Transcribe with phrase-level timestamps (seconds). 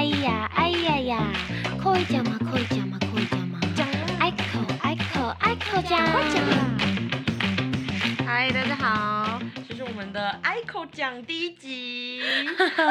[0.00, 1.18] 哎呀哎呀呀，
[1.78, 2.38] 可以讲吗？
[2.50, 2.98] 可以讲吗？
[3.12, 3.60] 可以讲吗？
[3.76, 5.98] 讲啊爱口爱口爱口讲。
[6.10, 6.56] 快讲啊！
[8.26, 12.22] 嗨，大家好，这是我们的 ICO 奖第一集。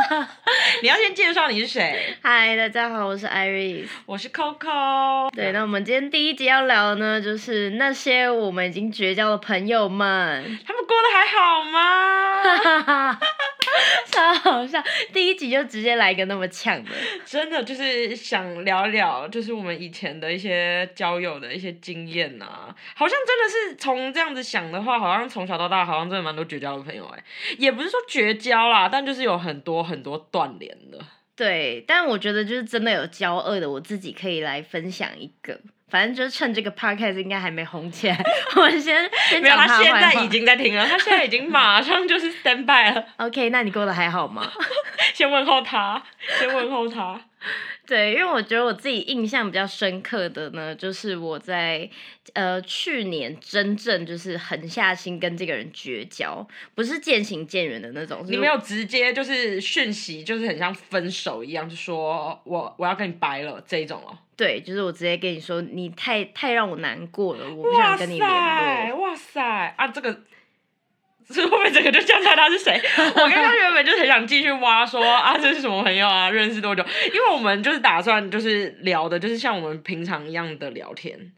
[0.84, 2.16] 你要先介绍你是谁？
[2.22, 3.88] 嗨，大家好，我是 Iris。
[4.06, 5.32] 我是 Coco。
[5.32, 10.44] 对，那我们今天第一集要聊的呢，就是那些我们已经绝交的朋友们。
[10.64, 13.20] 他们过得还好吗？
[14.12, 14.84] 超好笑！
[15.14, 16.92] 第一集就直接来一个那么呛的。
[17.26, 27.24] 真的就是想聊聊，就是我们以前的一些交友的一些经验呐、好像真的是从这样子想的话，好像从小到大好像真的蛮多绝交的朋友哎、
[27.58, 31.00] 也不是说绝交啦，但就是有很多很多断联的。
[31.36, 35.60] 对，但我觉得就是真的有交恶的，我自己可以来分享一个。
[35.90, 38.18] 反正就是趁这个 podcast 应该还没红起来，
[38.56, 43.04] 我先 先没有，讲他的坏话现在已经在听了，他现在已经马上就是 stand by 了。
[43.18, 43.50] OK。
[43.50, 44.50] 那你过得还好吗？
[45.14, 46.02] 先问候他，
[46.40, 47.20] 先问候他。
[47.90, 51.90] 对，因为我觉得我自己印象比较深刻的呢，就是我在
[52.34, 58.24] 呃去年真正就是狠下心跟这个人绝交，不是渐行渐远的那种。
[58.28, 64.16] 你没有直接就是讯息，就是很像分手一样，就说我我要跟你掰了这一种哦。
[64.38, 69.02] 对，就是我直接跟你说，你太太让我难过了，我不想跟你联塞，络。
[69.02, 69.88] 哇塞啊！
[69.88, 70.22] 这个。
[71.30, 72.74] 这会不会整个就讲出来他是谁？
[72.98, 76.84] 我刚刚原本就很想继续挖说啊，这是什么朋友啊，认识多久？
[77.14, 81.32] 因为我们就是打算就是聊的，就是像我们平常一样的聊天，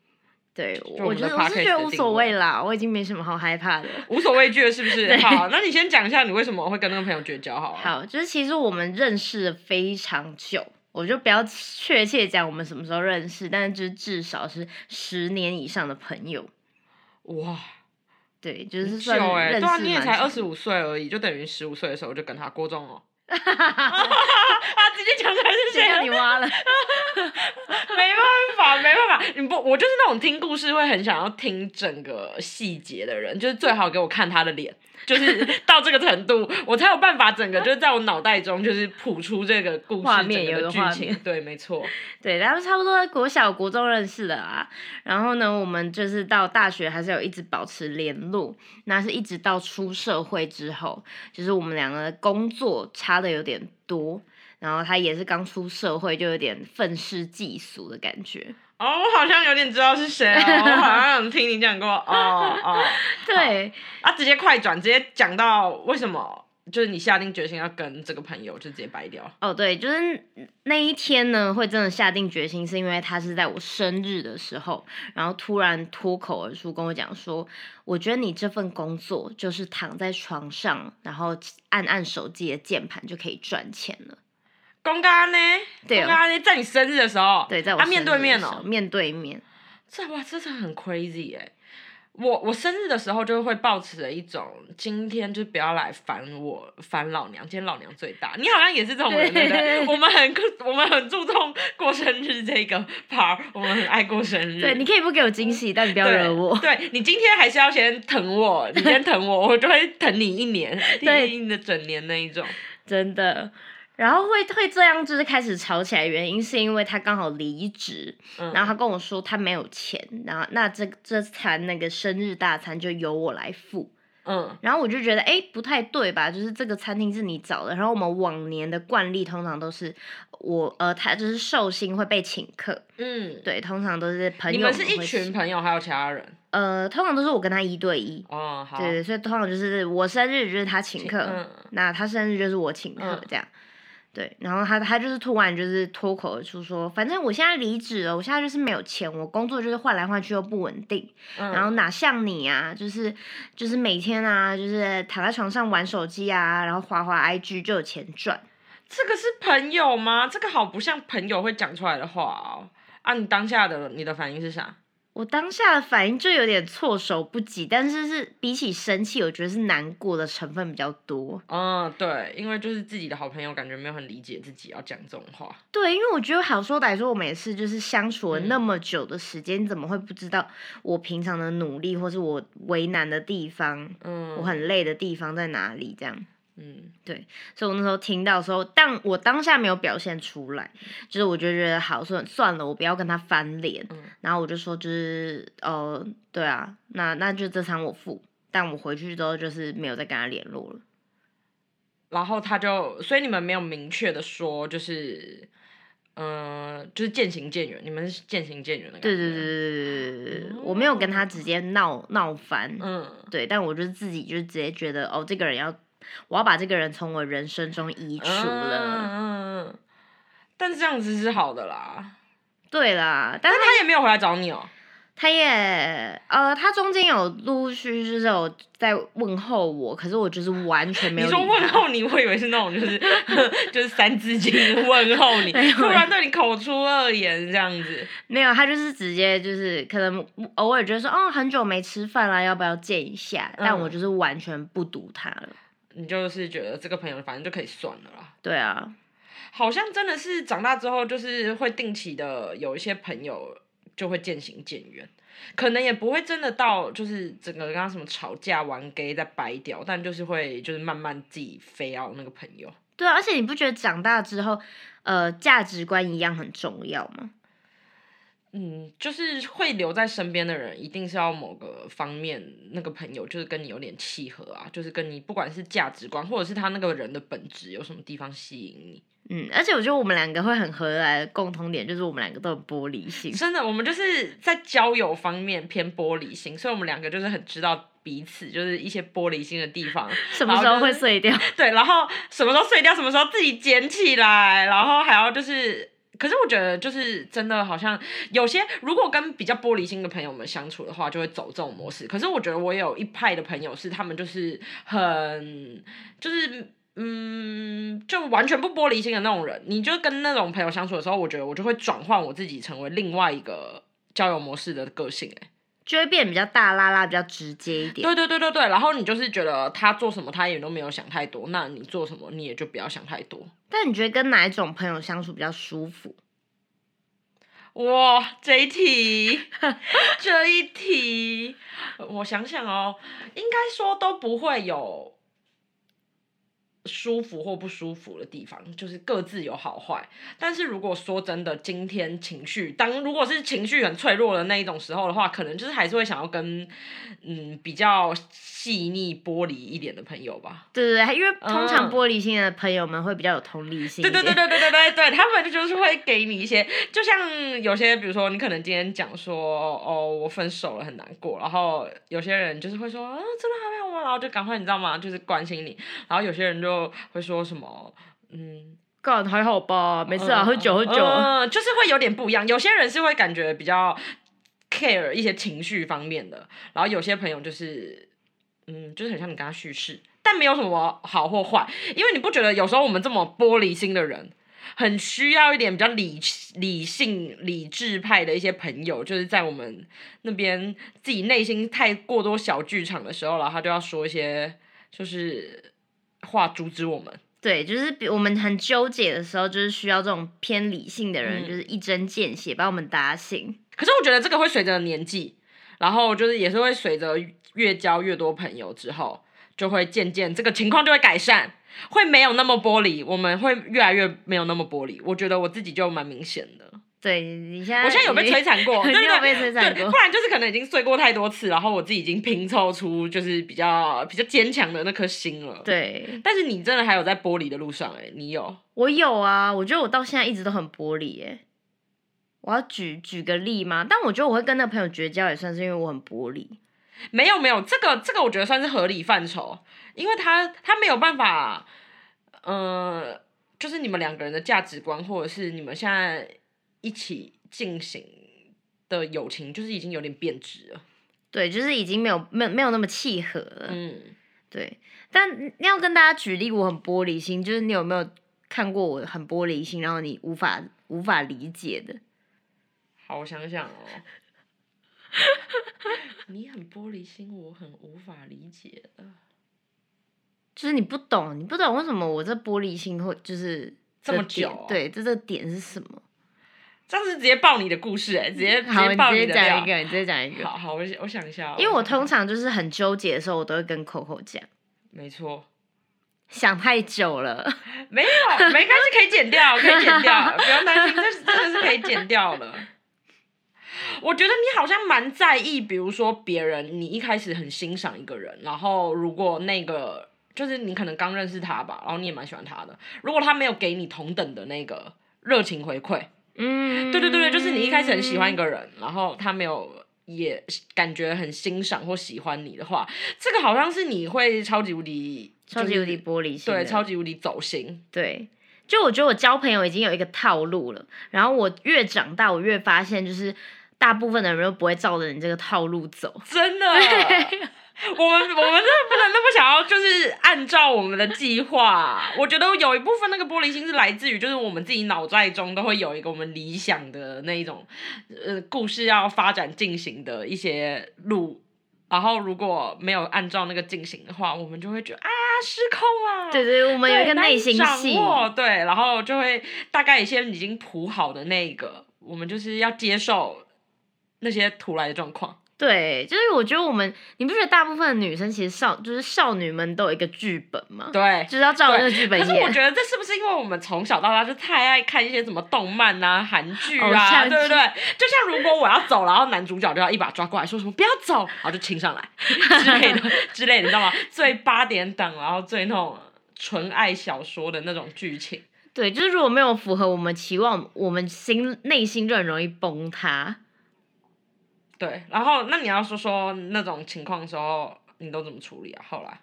[0.53, 3.87] 对，我觉得我是觉得无所谓啦，我已经没什么好害怕的。
[4.07, 5.15] 无所畏惧了，是不是？
[5.19, 7.77] 好，那你先讲一下你为什么会跟那个朋友绝交好了。
[7.77, 16.45] 好，就是其实我们认识了非常久，我就不要确切讲我们什么时候认识，但是就是至少是十年以上的朋友。
[17.23, 17.57] 哇，
[18.41, 23.01] 对，就是很算久哎、认识对啊，你也才二十五岁而已，就等于十五岁的时候就跟他过中哦。
[23.31, 23.37] 啊，
[24.95, 26.47] 直接讲出来是谁让你挖了？
[27.15, 28.17] 没办
[28.57, 34.75] 法，没办法，你不，我就是那种听故事会很想要听整个细节的人，就是最好给我看他的脸，
[35.05, 41.19] 就是 到这个程度，我才有办法整个就是在我脑袋中就是谱出这个故事画面整个剧情面。
[41.23, 41.85] 对，没错。
[42.21, 44.69] 对，然后差不多国小、国中认识的啊。
[45.03, 48.55] 然后呢，我们就是到大学还是有一直保持联络。
[48.85, 54.21] 那是一直到出社会之后，就是我们两个的工作差的有点多。
[54.59, 58.53] 然后他也是刚出社会，就有点愤世嫉俗的感觉。
[58.81, 61.87] 哦，我好像有点知道是谁哦， 我好像听你讲过。
[61.87, 62.83] 哦哦，
[63.27, 63.71] 对，
[64.01, 69.31] 啊，直接快转，直接讲到为什么，就是你下定决心要跟这个朋友就直接掰掉。
[69.39, 70.25] 哦，对，就是
[70.63, 74.83] 那一天呢，会真的下定决心，是因为他是在我生日的时候，
[75.13, 77.47] 然后突然脱口而出跟我讲说，
[77.85, 81.37] 我觉得你这份工作就是躺在床上，然后
[81.69, 84.17] 按按手机的键盘就可以赚钱了。
[84.83, 85.37] 公干呢？
[85.87, 86.39] 对哦公干呢？
[86.39, 89.41] 在你生日的时候，对，在我啊面对面哦，面对面。
[89.89, 91.49] 这哇，这真的很 crazy 哎！
[92.13, 94.45] 我我生日的时候就会抱持着一种，
[94.77, 98.33] 今天就不要来烦我，烦老娘，今天老娘最大。
[98.37, 99.85] 你好像也是这种人，对不对？
[99.85, 100.33] 我们很
[100.65, 102.77] 我们很注重过生日这个
[103.09, 104.61] part，我们很爱过生日。
[104.61, 106.57] 对，你可以不给我惊喜，但你不要惹我。
[106.59, 112.45] 对你今天还是要先疼我， 你先疼我，我就会疼你一年，对你的整年那一种。
[112.85, 113.51] 真的。
[113.95, 123.91] 然后会会这样，就是开始吵起来，原因是因为他刚好离职，嗯，然后他跟我说他没有钱，然后那这这餐那个生日大餐就由我来付。
[124.23, 126.29] 嗯然后我就觉得，哎，不太对吧？
[126.29, 129.93] 就是这个餐厅是你找的，然后我们往年的惯例通常都是
[130.39, 143.43] 我呃，他就是寿星会被请客，嗯，对，通常都是朋友你们是一，群朋友，还有其他人呃，通常都是我跟他一对一，哦，好，对，所以通常就是我生日就是他请客，嗯那他生日就是我请客嗯这样。
[144.13, 153.15] 对，然后他他就是突然就是脱口而出说，反正我现在离职了，我现在就是没有钱，我工作就是换来换去又不稳定，嗯然后哪像你啊，就是
[153.55, 158.41] 就是每天啊，就是躺在床上玩手机啊，然后滑滑 IG 就有钱赚。
[158.89, 160.27] 这个是朋友吗？
[160.27, 162.67] 这个好不像朋友会讲出来的话哦。
[163.03, 164.75] 啊，你当下的你的反应是啥？
[165.13, 171.41] 我当下的反应就有点措手不及，但是是比起生气，我觉得是难过的成分比较多。
[171.47, 175.53] 嗯，对，因为就是自己的好朋友，感觉没有很理解自己要讲这种话。
[175.69, 180.47] 对，因为我觉得好说歹说，我们也是就是相处了嗯那么久的时间，你怎么会不知道
[180.81, 185.93] 我平常的努力，或是我为难的地方，嗯，我很累的地方在哪里？
[185.99, 186.25] 这样。
[186.63, 187.25] 嗯，对，
[187.55, 190.69] 所以我那时候听到的时候，但我当下没有表现出来，
[191.09, 193.83] 就是我就觉得好，算算了，我不要跟他翻脸。
[193.89, 198.21] 嗯、然后我就说，就是呃，对啊，那那就这场我付，
[198.51, 200.79] 但我回去之后就是没有再跟他联络了。
[202.09, 205.49] 然后他就，所以你们没有明确的说，就是，
[206.13, 209.07] 呃，就是渐行渐远，你们是渐行渐远的感觉。
[209.07, 215.75] 对对对对对，我没有跟他直接闹闹翻，嗯，对，但我就自己就直接觉得，哦，这个人要。
[216.27, 218.77] 我要把这个人从我人生中移除了。
[218.77, 219.75] 嗯嗯嗯。
[220.57, 222.05] 但是这样子是好的啦，
[222.69, 224.63] 对啦，但但是他也没有回来找你哦、
[225.15, 232.99] 他也，呃，他中间有陆陆续续就是有在问候我，可是我就是完全没有你说问候你，我以为是那种就是
[233.73, 234.53] 就是三字经
[234.87, 238.07] 问候你，没有突然对你口出恶言这样子。
[238.27, 240.23] 没有，他就是直接就是可能
[240.55, 243.51] 偶尔觉得说，哦，很久没吃饭啦，要不要见一下？
[243.57, 245.49] 但我嗯就是完全不读他了。
[245.93, 248.33] 你就是觉得这个朋友反正就可以算了啦。
[248.41, 248.93] 对啊，
[249.51, 253.57] 好像真的是长大之后，就是会定期的有一些朋友
[253.95, 255.07] 就会渐行渐远，
[255.55, 262.71] 可能也不会真的到就是整个跟他什么吵架玩 gay 再掰掉，但就是会就是慢慢自己飞 out 那个朋友。
[262.95, 264.59] 对啊，而且你不觉得长大之后，
[265.03, 267.31] 呃，价值观一样很重要吗？
[268.53, 279.03] 嗯，就是会留在身边的人，一定是要某个方面那个朋友就是跟你有点契合啊，就是跟你不管是价值观或者是他那个人的本质有什么地方吸引你。
[279.29, 283.31] 嗯，而且我觉得我们两个会很合来的共同点就是我们两个都很玻璃心。
[283.31, 290.09] 真的，我们就是在交友方面偏玻璃心，所以我们两个就是很知道彼此就是一些玻璃心的地方。
[290.33, 291.33] 什么时候会碎掉？
[291.55, 295.90] 对，然后什么时候碎掉，什么时候自己捡起来，然后还要就是。
[296.21, 297.99] 可是我觉得，就是真的，好像
[298.31, 302.05] 有些如果跟比较玻璃心的朋友们相处的话，就会走这种模式。
[302.05, 305.83] 可是我觉得我有一派的朋友是，他们就是很，
[306.19, 309.63] 就是嗯，就完全不玻璃心的那种人。
[309.65, 313.81] 你就跟那种朋友相处的时候，我觉得我就会转换我自己，成为另外一个
[314.13, 315.47] 交友模式的个性、欸。
[315.85, 318.07] 就会变比较大拉拉，比较直接一点。
[318.07, 323.47] 对对对对对，然后你就是觉得他做什么，他也都没有想太多，那你做什么，你也就不要想太多。
[323.69, 326.15] 但你觉得跟哪一种朋友相处比较舒服？
[327.73, 329.39] 哇，这一题，
[330.19, 331.55] 这一题，
[331.97, 332.95] 我想想哦，
[333.33, 335.13] 应该说都不会有
[336.85, 340.07] 舒服或不舒服的地方，就是各自有好坏。
[340.39, 346.67] 但是如果说真的，今天情绪当如果是情绪很脆弱的那一种时候的话，可能就是还是会想要跟
[347.23, 350.67] 嗯比较细腻玻璃一点的朋友吧。
[350.73, 354.01] 对对对，因为通常嗯玻璃心的朋友们会比较有同理心。
[354.01, 359.35] 对对对对对对对对，他们就是会给你一些，就像有些，比如说你可能今天讲说，
[359.85, 364.01] 哦，我分手了很难过，然后有些人就是会说，啊，真的好没有吗？
[364.01, 364.97] 然后就赶快你知道吗？
[364.97, 367.93] 就是关心你，然后有些人就就会说什么，
[368.29, 370.93] 嗯，干还好吧，没事啊，喝酒喝酒。
[371.49, 372.47] 就是会有点不一样。
[372.47, 373.97] 有些人是会感觉比较
[374.69, 378.09] care 一些情绪方面的，然后有些朋友就是，
[378.67, 384.31] 嗯，就是很像你跟他叙事，但没有什么好或坏，因为你不觉得有时候我们这么玻璃心的人。
[384.75, 386.17] 很需要一点比较理
[386.55, 389.85] 理性、理智派的一些朋友，就是在我们
[390.21, 394.55] 那边自己内心太过多小剧场的时候，然后他就要说一些
[394.89, 395.70] 就是
[396.27, 397.13] 话阻止我们。
[397.39, 403.57] 对，就是比我们很纠结的时候，就是需要这种偏理性的人，嗯就是一针见血把我们打醒。
[403.75, 405.35] 可是我觉得这个会随着年纪，
[405.79, 407.15] 然后就是也是会随着
[407.55, 409.23] 越交越多朋友之后，
[409.57, 411.55] 就会渐渐这个情况就会改善，
[411.89, 415.01] 会没有那么玻璃，我们会越来越没有那么玻璃。
[415.03, 416.70] 我觉得我自己就蛮明显的，
[417.01, 419.97] 对你现在，我现在有被摧残过， 对对对被摧残，过不。
[419.97, 428.55] 然就是可能已经碎过太多次，然后我自己已经拼凑出就是比较比较坚强的那颗心了。，对，但是你真的还有在玻璃的路上、欸，哎，你有？
[428.75, 431.39] 我有啊，我觉得我到现在一直都很玻璃耶。
[432.41, 433.85] 我要举举个例吗？
[433.89, 436.47] 但我觉得我会跟那个朋友绝交，也算是因为我很玻璃。
[437.09, 439.57] 没有没有，这个这个我觉得算是合理范畴，
[439.95, 441.65] 因为他他没有办法，
[442.43, 443.19] 呃，
[443.59, 446.27] 就是你们两个人的价值观，或者是你们现在
[446.81, 448.03] 一起进行
[448.89, 450.81] 的友情，就是已经有点变质了。
[451.31, 453.67] 对，就是已经没有没有没有那么契合了。
[453.69, 454.01] 嗯，
[454.49, 454.77] 对，
[455.11, 458.09] 但要跟大家举例，我很玻璃心，就是你有没有
[458.49, 461.99] 看过我很玻璃心，然后你无法无法理解的？
[463.07, 463.71] 好，我想想哦。
[466.27, 469.05] 你很玻璃心，我很无法理解的。
[470.53, 473.73] 就是你不懂，你不懂为什么我这玻璃心会就是
[474.03, 476.03] 这么久哦对，这这个点是什么？
[476.91, 480.45] 这样是直接爆你的故事哎、直接直好，接你直接爆的料讲一个，你直接讲一个。
[480.45, 484.43] 好好，我想我想一下哦，因为我通常就是很纠结的时候，我都会跟 Coco 讲，
[484.89, 485.45] 没错，
[486.27, 487.49] 想太久了。
[487.87, 492.53] 没有，没关系，可以剪掉， 可以剪掉，不用担心，这是真的是可以剪掉了。
[494.01, 502.77] 我觉得你好像蛮在意，比如说别人，你一开始很欣赏一个人，然后如果那个就是你可能刚认识他吧，然后你也蛮喜欢他的。
[503.01, 506.01] 如果他没有给你同等的那个热情回馈，
[506.35, 509.73] 嗯，对对对对，就是你一开始很喜欢一个人，然后他没有
[510.05, 512.87] 也感觉很欣赏或喜欢你的话，
[513.19, 517.83] 这个好像是你会超级无敌，超级无敌玻璃心的，对，超级无敌走心。
[517.91, 518.27] 对。
[518.67, 523.35] 就我觉得我交朋友已经有一个套路了，然后我越长大，我越发现就是
[523.77, 526.21] 大部分的人都不会照着你这个套路走。
[526.23, 526.65] 真的，
[527.97, 532.11] 我们我们真的不能那么想要，就是按照我们的计划。
[532.17, 537.65] 我觉得有一部分那个玻璃心是来自于，就是我们自己脑袋中都会有一个我们理想的那一种，
[538.25, 541.41] 呃，故事要发展进行的一些路。
[541.89, 545.09] 然后如果没有按照那个进行的话，我们就会觉得啊
[545.43, 546.31] 失控啊。
[546.31, 547.97] 对对，我们有一个内心戏。
[548.33, 553.45] 对，然后就会大概一些已经谱好的那个，我们就是要接受
[554.19, 555.40] 那些突来的状况。
[555.61, 560.89] 对，就是我觉得我们，你不觉得大部分的女生其实少，就是少女们都有一个剧本吗？
[560.91, 562.27] 对，就是要照那个剧本演。
[562.27, 567.57] 可是我觉得这是不是因为我们从小到大就太爱看一些什么动漫啊、韩剧啊，对不对？
[567.95, 573.93] 就像如果我要走，然后男主角就要一把抓过来说什么不要走，然后就亲上来 之类的之类的，你知道吗？
[574.09, 575.95] 最八点档，然后最那种
[576.35, 578.41] 纯爱小说的那种剧情。
[578.73, 583.35] 对，就是如果没有符合我们期望，我们心内心就很容易崩塌。
[584.81, 588.83] 对，然后那你要说说那种情况的时候，你都怎么处理啊？
[588.89, 589.15] 后来，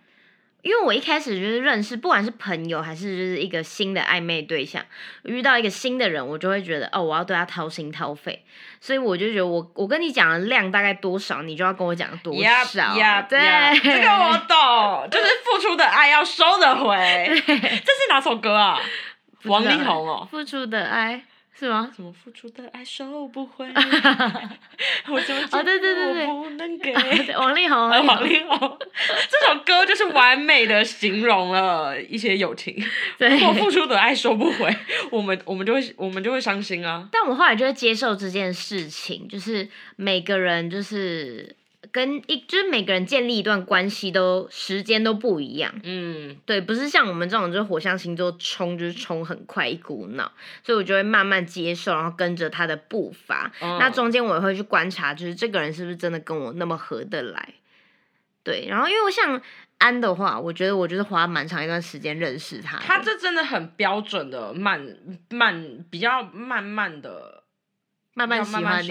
[0.62, 4.80] 因为我一开始就是认识，不管是朋友还是就是一个新的暧昧对象，
[5.24, 8.44] 遇到一个新的人，我就会觉得哦，我要对他掏心掏肺，
[8.80, 12.32] 所以我就觉得我我跟你讲的量大概多少，你就要跟我讲多
[12.64, 12.94] 少。
[13.22, 13.40] 对，
[13.82, 17.26] 这个我懂， 就是付出的爱要收得回。
[17.44, 18.78] 这是哪首歌啊？
[19.46, 21.24] 王力宏哦，付出的爱。
[21.54, 21.90] 是吗？
[21.94, 23.66] 怎么付出的爱收不回？
[25.10, 26.92] 我怎么哦对对对对，不能给
[27.36, 28.78] 王力宏，王力宏，
[29.28, 32.76] 这首歌就是完美的形容了一些友情。
[33.18, 34.72] 如果付出的爱收不回，
[35.10, 37.08] 我们我们就会我们就会伤心啊。
[37.10, 41.57] 但我后来就会接受这件事情，就是每个人就是。
[41.92, 53.50] 跟一就是每个人建立一段关系都时间都不一样，嗯，对，不是像我们这种就是火象星座冲就是冲很快一股脑，所以我就会慢慢接受，然后跟着他的步伐。
[53.60, 57.54] 那中间我也会去观察，就是这个人是不是真的跟我那么合得来，
[58.42, 58.66] 对。
[58.68, 59.40] 然后因为我像
[59.78, 64.96] 安的话，我觉得我就是花蛮长一段时间认识他，他这真的很标准的慢
[65.30, 67.44] 慢比较慢慢的。
[68.14, 68.88] 慢慢喜欢你，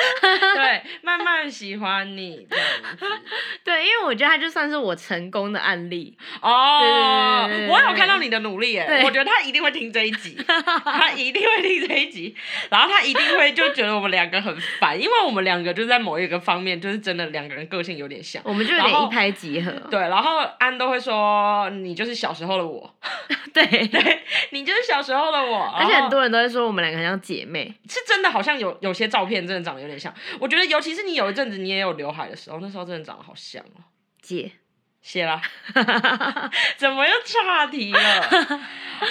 [0.56, 2.66] 对，慢慢喜欢你这样
[2.98, 3.06] 子。
[3.64, 7.48] 对，因为我觉得他就算是我成功的案例哦。
[7.68, 10.36] 我有看到你的努力耶，我觉得他一定会听这一集，
[10.84, 12.34] 他一定会听这一集，
[12.68, 19.70] 然后他一定会就觉得我们两个很烦，因为我们两个就在某一个方面就是真的两个人个性有点像，我们就有点一拍即合。
[19.90, 22.94] 对，然后安都会说你就是小时候的我，
[23.54, 28.00] 对对，你就是小时候的我，而且很多人都会说我们两个很像姐妹，是。
[28.10, 33.84] 真的好像有有些照片真的长得有点像，我觉得尤其是你有一阵子你也有刘海的时候，那时候真的长得好像哦。
[34.22, 34.52] 姐，
[35.02, 35.40] 谢啦，
[36.76, 37.98] 怎么又岔题了？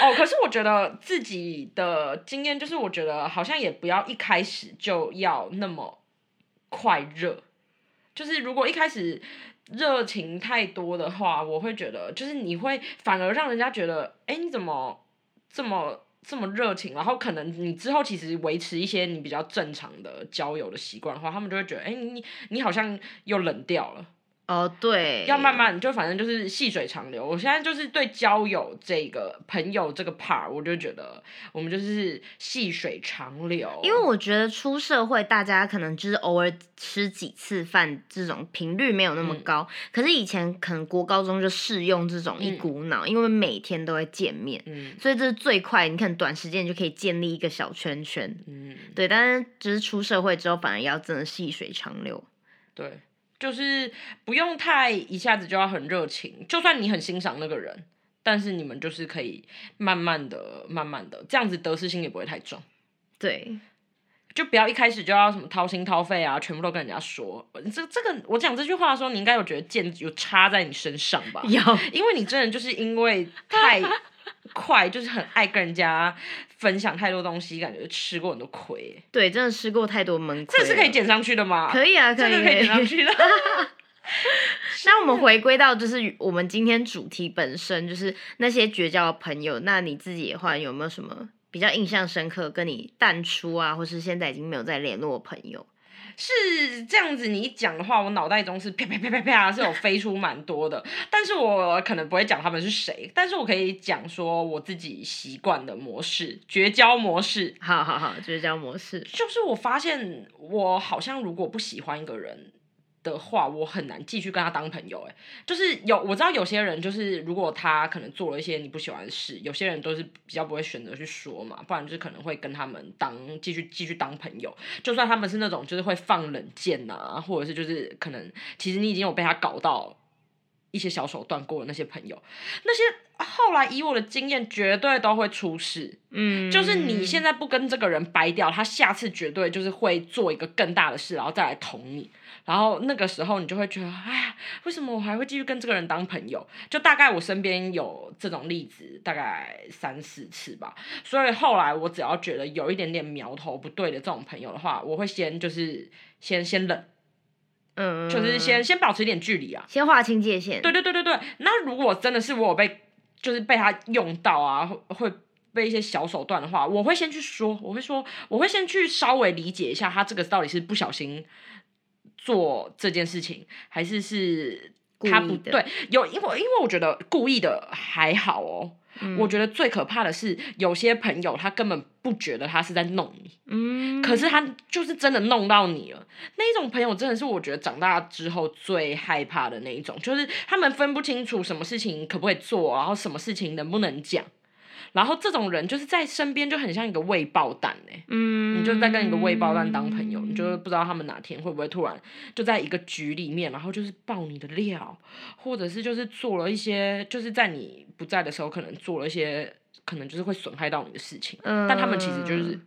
[0.02, 6.00] 哦，可是我觉得自己的经验就是，我觉得好像也不要一开始就要那么
[6.70, 7.44] 快热，
[8.16, 9.22] 就是如果一开始
[9.72, 15.04] 热情太多的话，我会觉得就是你会反而让人家觉得，哎，你怎么
[15.52, 16.06] 这么。
[16.22, 24.06] 这么热情，然后可能你之后其实维持一些你比较正常的交友的习惯的话，他们就会觉得，哎，你你好像又冷掉了。
[24.50, 27.24] 哦，对，要慢慢，就反正就是细水长流。
[27.24, 33.70] 我现在就是对交友这个朋友这个 part，我就觉得我们就是细水长流。
[33.84, 39.68] 因为我觉得出社会，大家可能就是偶尔吃几次饭，这种频率没有那么高。
[39.92, 44.60] 可是以前可能国高中就适用这种一股脑，因为每天都会见面，
[45.00, 48.36] 所以这是最快，你看短时间就可以建立一个小圈圈。
[48.48, 52.24] 嗯，对，但是就是出社会之后，反而要真的细水长流。
[52.74, 53.00] 对。
[53.40, 53.92] 就是
[54.26, 57.86] 不用太一下子就要很热情，就算你很欣赏那个人，
[58.22, 59.44] 但是你们就是可以
[59.78, 62.62] 慢慢的、慢慢的，这样子得失心也不会太重。
[63.18, 63.58] 对，
[64.36, 67.50] 就不要一开始就要什么掏心掏肺啊，全部都跟人家说。
[67.74, 71.42] 这这个我讲这句话的时候，你应该有觉得剑有插在你身上吧？
[71.48, 73.82] 有，因为你真的就是因为太
[74.54, 76.16] 快，就是很爱跟人家。
[76.58, 79.02] 分享太多东西，感觉吃过很多亏。
[79.14, 80.60] 对，真的吃过太多闷亏。
[80.60, 81.72] 这是可以减上去的吗？
[81.72, 83.14] 可以啊，可以，可以减上去的。
[84.86, 89.58] 那我们回归到就是我们今天主题本身，就是那些绝交的朋友。
[89.60, 95.66] 那你自己的话，有没有什么比较印象深刻，跟你淡出啊，或是现在已经没有再联络的朋友？
[96.20, 109.00] 是这样子，你一讲的话，我脑袋中是啪啪啪啪啪是有飞出蛮多的， 但是我可能不会讲他们是谁，但是我可以讲说我自己习惯的模式，绝交模式，好好好，绝交模式。
[109.00, 112.52] 就是我发现我好像如果不喜欢一个人。
[113.10, 115.06] 的话，我很难继续跟他当朋友。
[115.10, 124.56] 哎，就是有我知道有些人，就是如果他可能做了一些你不喜欢的事，有些人都是比较不会选择去说嘛，不然就是可能会跟他们当继续继续当朋友。
[124.84, 129.96] 就算他们是那种就是会放冷箭呐，或者是就是可能其实你已经有被他搞到
[130.72, 132.22] 一些小手段过的那些朋友，
[132.64, 132.84] 那些
[133.18, 136.00] 后来以我的经验，绝对都会出事。
[136.12, 142.10] 嗯，就是你现在不跟这个人掰掉，他下次绝对就是会做一个更大的事，然后再来捅你。
[142.46, 146.48] 然后那个时候你就会觉得，哎呀，为什么我还会继续跟这个人当朋友？
[146.68, 150.74] 就大概我身边有这种例子，大概三四次吧。
[151.04, 155.88] 所以后来我只要觉得有一点点苗头不对的这种朋友的话，我会先就是
[156.20, 156.84] 先先冷，
[157.80, 160.62] 嗯，就是先先保持一点距离啊，先划清界限。
[160.62, 161.20] 对对对对对。
[161.38, 162.82] 那如果真的是我有被
[163.22, 165.12] 就是被他用到啊，会
[165.54, 171.26] 被一些小手段的话，我会先去说，我会说，我会先去稍微理解一下他这个到底是不小心。
[172.22, 175.66] 做这件事情，还是是他不对？
[175.90, 178.74] 有因为因为我觉得故意的还好哦。
[179.18, 186.06] 我觉得最可怕的是有些朋友他根本不觉得他是在弄你，嗯，可是他就是真的弄到你了。
[186.38, 194.26] 那一种朋友真的是我觉得长大之后最害怕的那一种，就是他们分不清楚什么事情可不可以做，然后什么事情能不能讲。
[194.92, 202.00] 然后这种人就是在身边就很像一个未爆弹哎，嗯，你就在跟一个未爆弹当朋友，你就不知道他们哪天会不会突然
[202.34, 204.98] 就在一个局里面，然后就是爆你的料，
[205.38, 209.54] 或者是就是做了一些就是在你不在的时候可能做了一些
[209.86, 212.60] 可能就是会损害到你的事情，但他们其实就是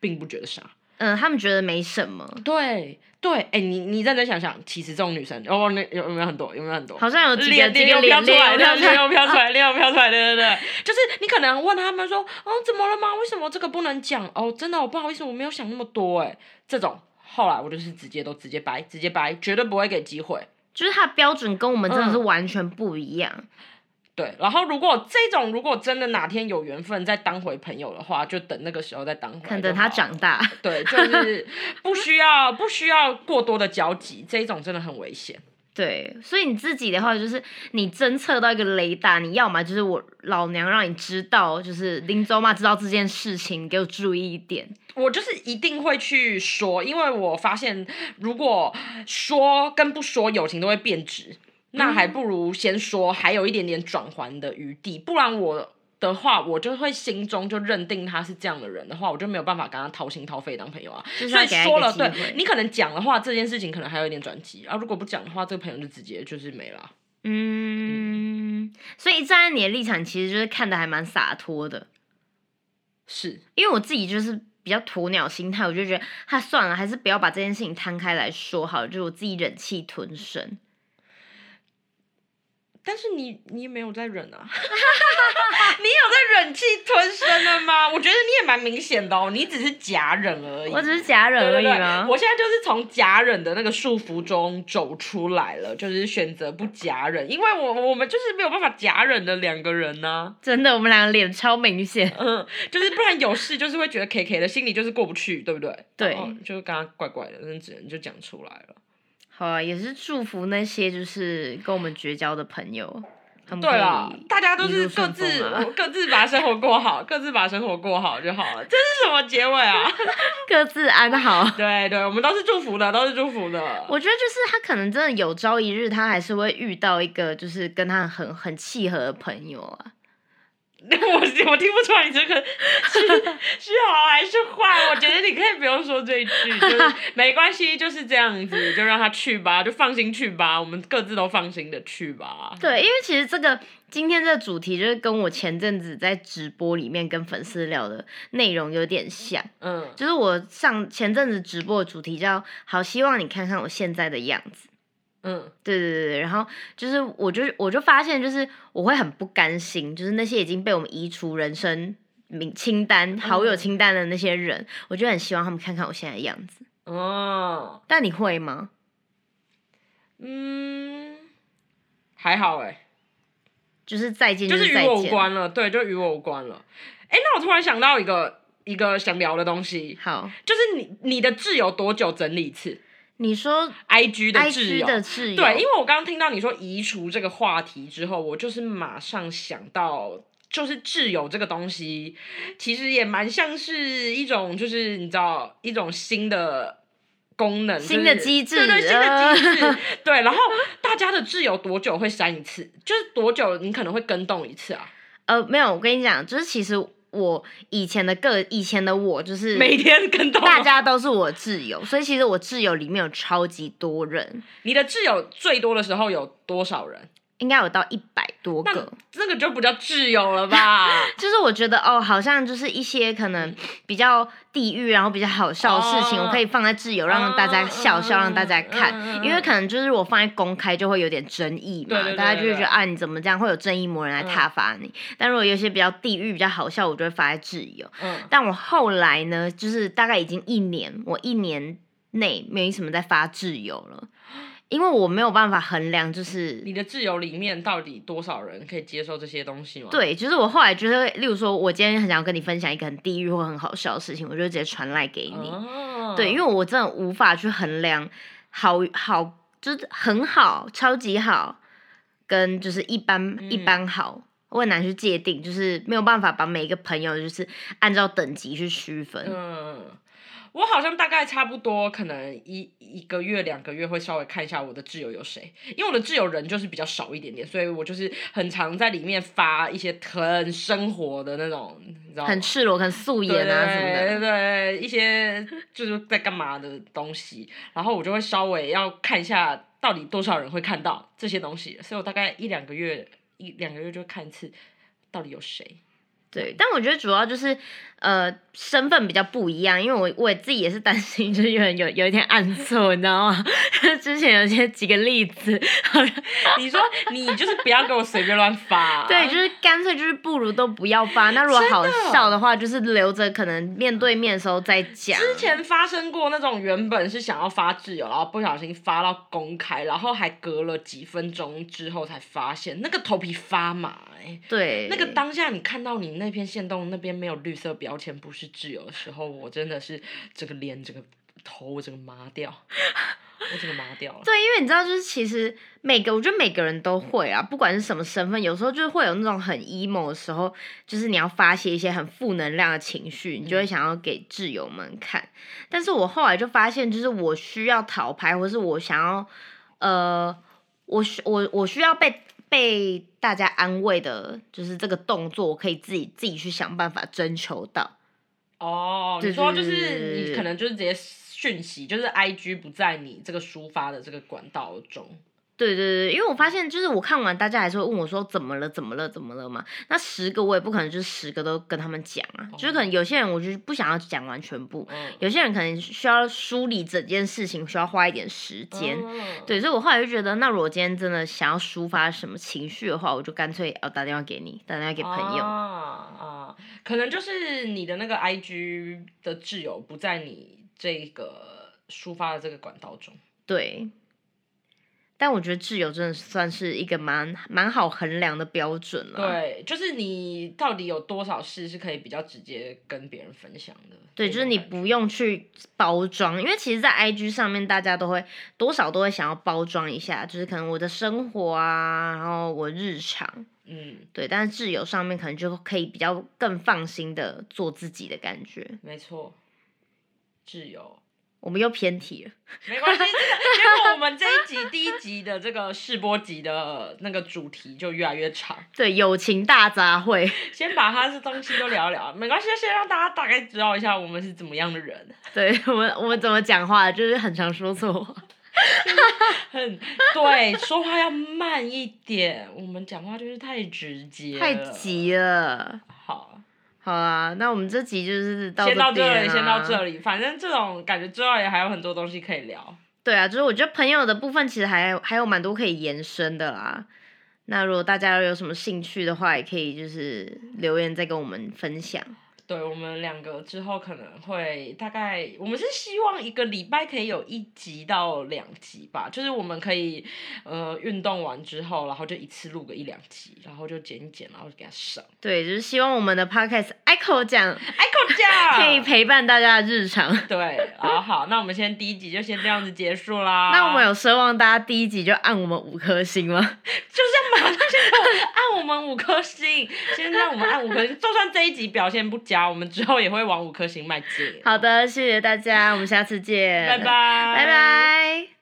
[0.00, 0.62] 并不觉得啥。
[0.98, 2.28] 嗯，他们觉得没什么。
[2.44, 6.54] 对对，哎，你你认真想想，其实这种女生，哦，那有有没有很多？
[6.54, 6.96] 有没有很多？
[6.98, 13.14] 好像有几个几个飘出来，脸又飘出来，脸又飘出来，对对对，就是你可能问他们说，哦，怎么了吗？
[13.14, 14.28] 为什么这个不能讲？
[14.34, 16.36] 哦，真的，我不好意思，我没有想那么多，哎，
[16.68, 20.40] 这种后来我就是直接都直接掰，直接掰，绝对不会给机会。
[20.72, 23.32] 就是他标准跟我们真的是完全不一样。
[24.18, 29.38] 对，然后如果这种如果真的哪天有缘分再当回朋友的话，就等那个时候再当回。
[29.48, 30.40] 看等他长大。
[30.60, 31.46] 对，就是
[31.84, 35.38] 不需要不需要过多的交集，这一种真的很危险。
[35.72, 44.68] 对，所以你自己的话就是你侦测到一个雷达，你要么就是我老娘让你知道，就是林州嘛知道这件事情，给我注意一点。
[44.96, 47.86] 我就是一定会去说，因为我发现
[48.18, 48.74] 如果
[49.06, 51.36] 说跟不说，友情都会变质。
[51.72, 61.04] 那还不如先说，还有一点点转还的余地，不然我的话，我就会心中就认定他是这样的人的话，我就没有办法跟他掏心掏肺当朋友啊。
[61.18, 64.76] 所以说了，对你可能讲的话，这件事情可能还有一点转机啊。
[64.76, 66.92] 如果不讲的话，这个朋友就直接就是没了。
[67.24, 71.88] 嗯，所以站在你的立场，其实就是看的还蛮洒脱的。
[73.06, 80.58] 是因为我自己就是比较鸵鸟心态，我就觉得他算了，还是不要把这件事情摊开来说好了，就是我自己忍气吞声。
[82.84, 84.40] 但是你你也没有在忍啊，
[85.78, 87.88] 你有在忍气吞声了吗？
[87.88, 90.70] 我觉得你也蛮明显的哦，你只是假忍而已。
[90.72, 92.06] 我只是假忍而已吗？
[92.08, 100.34] 我现在就是从假忍的那个束缚中走出来了，就是选择不假忍，因为我我们就是没有办法假忍的两个人呢。
[100.40, 105.84] 真的，我们两个脸超明显，嗯，就是不然有事就是会觉得 K K 的心里就是过不去，对不对？
[105.96, 108.74] 对，就是刚刚怪怪的，那只能就讲出来了。
[109.38, 113.00] 好啊，也是祝福那些就是跟我们绝交的朋友。
[113.62, 115.40] 对了，大家都是各自
[115.74, 118.64] 各自把生活过好，各自把生活过好就好了。
[118.64, 119.90] 这是什么结尾啊？
[120.48, 121.48] 各自安好。
[121.56, 123.58] 对对，我们都是祝福的，都是祝福的。
[123.88, 129.92] 我觉得就是他可能真的有朝一日，他还是会遇到一个就是跟他很很契合的朋友啊。
[130.80, 133.00] 我 我听不出来你这个是
[133.58, 142.54] 是好还是坏，我觉得你可以不用说这一句，就是 没关系，就是这样子，就让他去吧，就放心去吧，我们各自都放心的去吧。
[142.60, 143.58] 对，因为其实这个
[143.90, 154.67] 今天这个主题就是跟我前阵子在直播里面跟粉丝聊的内容有点像，嗯，就是我上前阵子直播的主题叫“好希望你看看我现在的样子”。
[155.28, 161.94] 嗯，对对对对，然后就是，我就我就发现，就是我会很不甘心，就是那些已经被我们移除人生
[162.28, 166.64] 名清单、好友清单的那些人，我就很希望他们看看我现在的样子。
[166.84, 168.70] 哦，但你会吗？
[170.18, 171.16] 嗯，
[172.14, 172.86] 还好哎，
[173.84, 176.64] 就是再见，就是与我无关了，对，就与我无关了。
[177.08, 178.38] 哎，那我突然想到一个。
[178.64, 182.78] 一个想聊的东西，好，就是你你的挚友多久整理一次
[183.18, 184.86] 你说？IG 的挚友。
[184.86, 190.12] 的挚友，对，因为我刚刚听到你说移除这个话题之后，我就是马上想到，
[190.48, 192.16] 就是挚友这个东西，
[192.58, 196.78] 其实也蛮像是一种，就是你知道一种新的
[197.36, 200.22] 功能，新的就是机制对对，新的机制呃，对。
[200.22, 200.38] 然后
[200.80, 202.70] 大家的挚友多久会删一次？
[202.84, 204.88] 就是多久你可能会跟动一次啊？
[205.26, 206.74] 呃，没有，我跟你讲，就是其实
[207.10, 217.08] 我以前的个以前的我就是每天跟，大家都是我挚友，所以其实我挚友里面有超级多人，你的挚友最多的时候有多少人？
[217.38, 218.92] 应该有到一百多那个。
[219.10, 220.88] 这个就不叫挚友了吧？
[221.18, 223.54] 就是我觉得哦，好像就是一些可能
[223.86, 229.22] 比较地域，然后比较好笑的事情，哦我可以放在挚友，让大家笑笑，让大家看。
[229.24, 234.92] 因为可能就是我放在公开就会有点争议嘛，大家就会觉得啊，你怎么这样，会有正义魔人来挞伐你。
[235.16, 237.90] 但如果有些比较地域比较好笑，我就会发在挚友。
[238.00, 241.76] 嗯，但我后来呢，就是大概已经一年，我一年
[242.12, 244.04] 内没什么在发挚友了，
[244.68, 255.48] 因为我没有办法衡量，就是你的自由里面到底多少人可以接受这些东西吗？，对，就是我后来觉得，例如说，我今天很想要跟你分享一个很地狱或很好笑的事情，我就直接传赖给你。
[255.48, 258.08] 哦、对，因为我真的无法去衡量
[258.50, 261.60] 好好，就是很好、超级好，
[262.26, 269.24] 跟就是一般、一嗯般好，我很难去界定，就是没有办法把每一个朋友就是按照等级去区分。
[269.28, 269.76] 嗯，
[270.58, 282.28] 我好像大概差不多，可能一一个月、两个月会稍微看一下我的挚友有谁，因为我的挚友人就是比较少一点点，所以我就是很常在里面发一些很生活的那种，你知道吗？
[282.28, 294.52] 很赤裸、很素颜啊什么对的，对，一些就是在干嘛的东西，然后我就会稍微要看一下到底多少人会看到这些东西，所以我大概一两个月一两个月就看一次，
[295.12, 295.64] 到底有谁。
[296.30, 296.54] 对。
[296.58, 297.56] 但我觉得主要就是
[298.00, 303.44] 呃身份比较不一样，因为我我自己也是担心，就是有人有有一天按错，你知道吗？
[304.02, 305.60] 之前有些几个例子，
[306.58, 306.80] 你说
[307.12, 311.30] 你就是不要给我随便乱发，对，就是干脆就是不如都不要发。
[311.30, 315.18] 那如果好笑的话，就是留着可能面对面的时候再讲。
[315.18, 330.02] 之前发生过那种原本是想要发挚友，然后不小心发到公开，然后还隔了几分钟之后才发现，那个头皮发麻哎、对，那个当下你看到你那篇线动那边没有绿色标签，不是挚友的时候，我真的是
[330.34, 331.02] 这个脸、这个
[331.44, 332.50] 头，我整个麻掉，
[333.52, 334.20] 我整个麻掉了。
[334.24, 340.52] 对，因为你知道，就是其实每个，我觉得每个人都会啊，不管是什么身份，有时候就是会有那种很 emo 的时候，
[340.86, 345.28] 就是你要发泄一些很负能量的情绪，你就会想要给挚友们看。
[345.68, 349.26] 但是我后来就发现，就是我需要讨牌，或是我想要，
[349.78, 350.36] 呃，
[350.86, 357.96] 我需我我需要被被大家安慰的，就是这个动作，我可以自己自己去想办法征求到。
[358.58, 365.08] 哦，对你说就是你可能就是直接讯息，就是 I G 不在你这个抒发的这个管道中。
[365.58, 369.62] 对对对，因为我发现，就是我看完，大家还是会问我说怎么了，怎么了，怎么了嘛？
[369.88, 378.96] 那十个我也不可能就是十个都跟他们讲啊，就是可能有些人我就是不想要讲完全部，嗯，有些人可能需要梳理整件事情，需要花一点时间。
[379.04, 385.44] 嗯，对，所以我后来就觉得，那如果今天真的想要抒发什么情绪的话，我就干脆要打电话给你，打电话给朋友。
[385.44, 393.12] 啊啊，可能就是你的那个 I G 的挚友不在你这个抒发的这个管道中。
[393.44, 393.88] 对，
[395.20, 399.28] 但我觉得挚友真的算是一个蛮蛮好衡量的标准了。
[399.28, 403.96] 对，就是你到底有多少事是可以比较直接跟别人分享的。
[404.14, 408.24] 对，就是你不用去包装，因为其实，在 IG 上面，大家都会
[408.56, 418.78] 多少都会想要包装一下，就是可能我的生活啊，然后我日常，嗯，对，但是挚友上面可能就可以比较更放心的做自己的感觉。
[418.82, 419.34] 没错，
[420.46, 421.00] 挚友。
[421.40, 422.30] 我们又偏题了，
[422.66, 438.14] 没关系，这个结果我们这一集第一集的这个试播集的那个主题就越来越长，对，友情大杂烩， 先把它的东西都聊一聊，没关系，先让大家大概知道一下我们是怎么样的人， 对我们我们怎么讲话，就是很常说错话。
[439.52, 439.78] 很
[440.12, 445.80] 对，说话要慢一点，我们讲话就是太直接，太，急了。
[446.04, 446.37] 好。
[446.88, 449.98] 好啊，那我们这集就是到先到这边里，先到这里。
[449.98, 452.74] 反正这种感觉之外也还有很多东西可以聊。
[453.04, 456.86] 对啊，就是我觉得朋友的部分其实还还有蛮多可以延伸的啦。
[457.44, 462.02] 那如果大家有什么兴趣的话，也可以就是留言再跟我们分享。
[462.48, 470.02] 对我们两个之后可能会大概，我们是希望一个礼拜可以有一集到两集吧，就是我们可以
[470.44, 475.04] 呃运动完之后，然后就一次录个一两集，然后就剪一剪，然后给它上。
[475.20, 480.14] 对，就是希望我们的 podcast 哎口奖，爱口奖可以陪伴大家的日常。
[480.26, 483.50] 对，好好，那我们先第一集就先这样子结束啦。
[483.52, 486.40] 那我们有奢望大家第一集就按我们五颗星吗？
[486.40, 494.08] 就是马上先给我按我们五颗星，先让我们按五颗星，就算这一集表现不佳，我们之后也会往五颗星迈进。
[494.44, 496.84] 好的，谢谢大家，我们下次见，拜拜，
[497.36, 498.37] 拜拜。